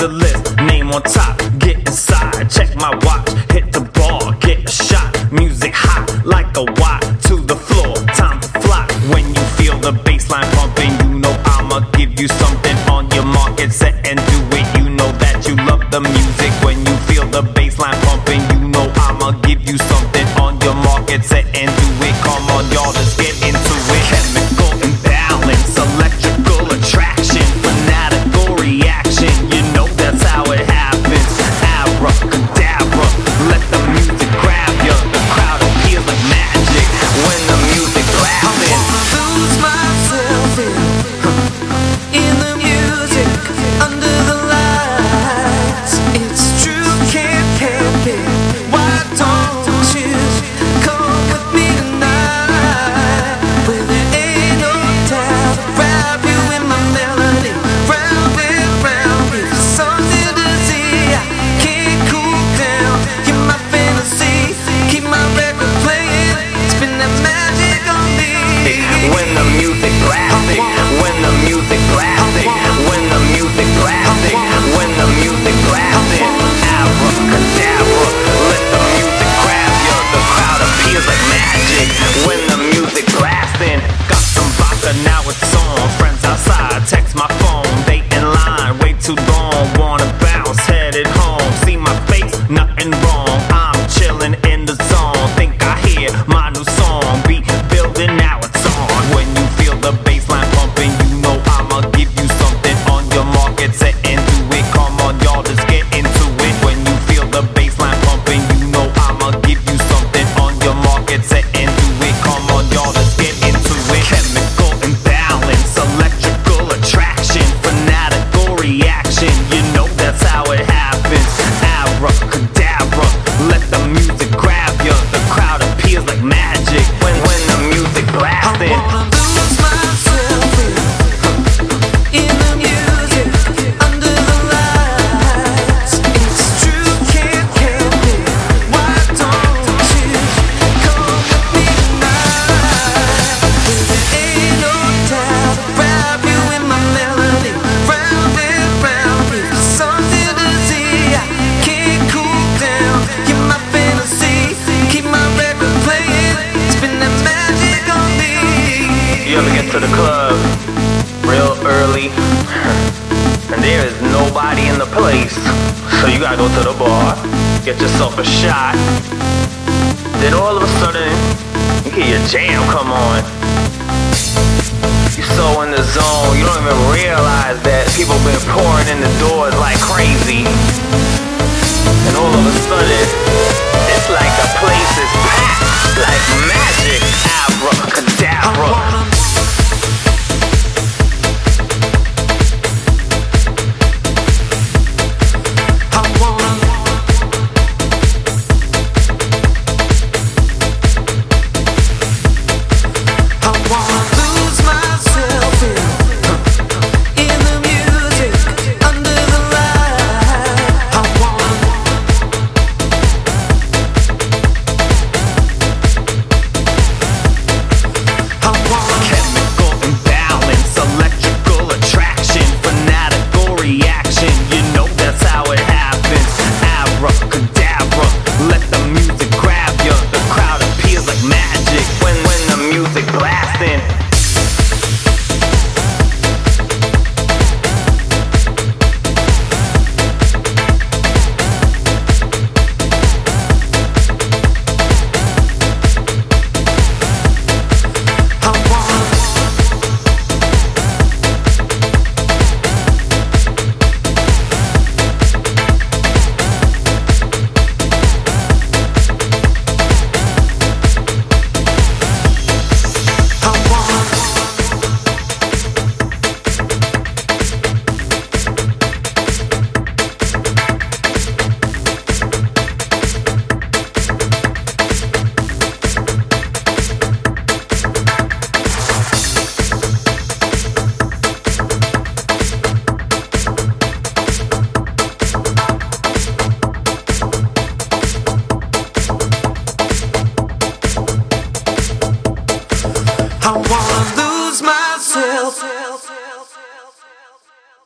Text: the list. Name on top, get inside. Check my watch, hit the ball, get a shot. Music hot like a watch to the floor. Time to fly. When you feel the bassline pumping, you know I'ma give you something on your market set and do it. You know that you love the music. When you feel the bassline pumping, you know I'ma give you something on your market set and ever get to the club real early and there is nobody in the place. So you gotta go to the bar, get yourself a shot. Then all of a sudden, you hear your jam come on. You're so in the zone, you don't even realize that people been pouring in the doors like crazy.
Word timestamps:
the 0.00 0.08
list. 0.08 0.56
Name 0.56 0.90
on 0.92 1.02
top, 1.02 1.36
get 1.58 1.76
inside. 1.86 2.48
Check 2.50 2.74
my 2.76 2.90
watch, 3.04 3.28
hit 3.52 3.70
the 3.70 3.82
ball, 3.92 4.32
get 4.40 4.64
a 4.66 4.70
shot. 4.70 5.10
Music 5.30 5.72
hot 5.74 6.24
like 6.24 6.56
a 6.56 6.64
watch 6.80 7.04
to 7.28 7.36
the 7.36 7.54
floor. 7.54 7.94
Time 8.16 8.40
to 8.40 8.48
fly. 8.64 8.86
When 9.12 9.28
you 9.28 9.44
feel 9.58 9.76
the 9.78 9.92
bassline 9.92 10.48
pumping, 10.56 10.92
you 11.04 11.18
know 11.20 11.34
I'ma 11.44 11.80
give 11.92 12.18
you 12.18 12.28
something 12.28 12.76
on 12.88 13.10
your 13.10 13.26
market 13.26 13.72
set 13.72 13.94
and 14.08 14.16
do 14.32 14.38
it. 14.58 14.66
You 14.78 14.88
know 14.88 15.10
that 15.20 15.46
you 15.46 15.54
love 15.68 15.84
the 15.90 16.00
music. 16.00 16.52
When 16.64 16.78
you 16.80 16.96
feel 17.08 17.26
the 17.26 17.42
bassline 17.42 18.00
pumping, 18.08 18.40
you 18.52 18.68
know 18.68 18.90
I'ma 18.96 19.32
give 19.42 19.60
you 19.68 19.76
something 19.76 20.26
on 20.40 20.58
your 20.62 20.74
market 20.74 21.24
set 21.24 21.44
and 21.54 21.79
ever 159.40 159.56
get 159.56 159.72
to 159.72 159.80
the 159.80 159.88
club 159.96 160.36
real 161.24 161.56
early 161.64 162.12
and 163.48 163.64
there 163.64 163.86
is 163.88 163.96
nobody 164.12 164.68
in 164.68 164.76
the 164.76 164.84
place. 164.92 165.32
So 165.96 166.12
you 166.12 166.20
gotta 166.20 166.36
go 166.36 166.44
to 166.44 166.62
the 166.68 166.76
bar, 166.76 167.16
get 167.64 167.80
yourself 167.80 168.18
a 168.18 168.24
shot. 168.24 168.76
Then 170.20 170.34
all 170.34 170.56
of 170.56 170.62
a 170.62 170.70
sudden, 170.76 171.08
you 171.84 171.90
hear 171.96 172.20
your 172.20 172.24
jam 172.28 172.60
come 172.68 172.92
on. 172.92 173.24
You're 175.16 175.32
so 175.32 175.64
in 175.64 175.70
the 175.72 175.84
zone, 175.88 176.36
you 176.36 176.44
don't 176.44 176.60
even 176.60 176.76
realize 176.92 177.56
that 177.64 177.88
people 177.96 178.20
been 178.28 178.44
pouring 178.52 178.92
in 178.92 179.00
the 179.00 179.12
doors 179.24 179.56
like 179.56 179.80
crazy. 179.80 180.44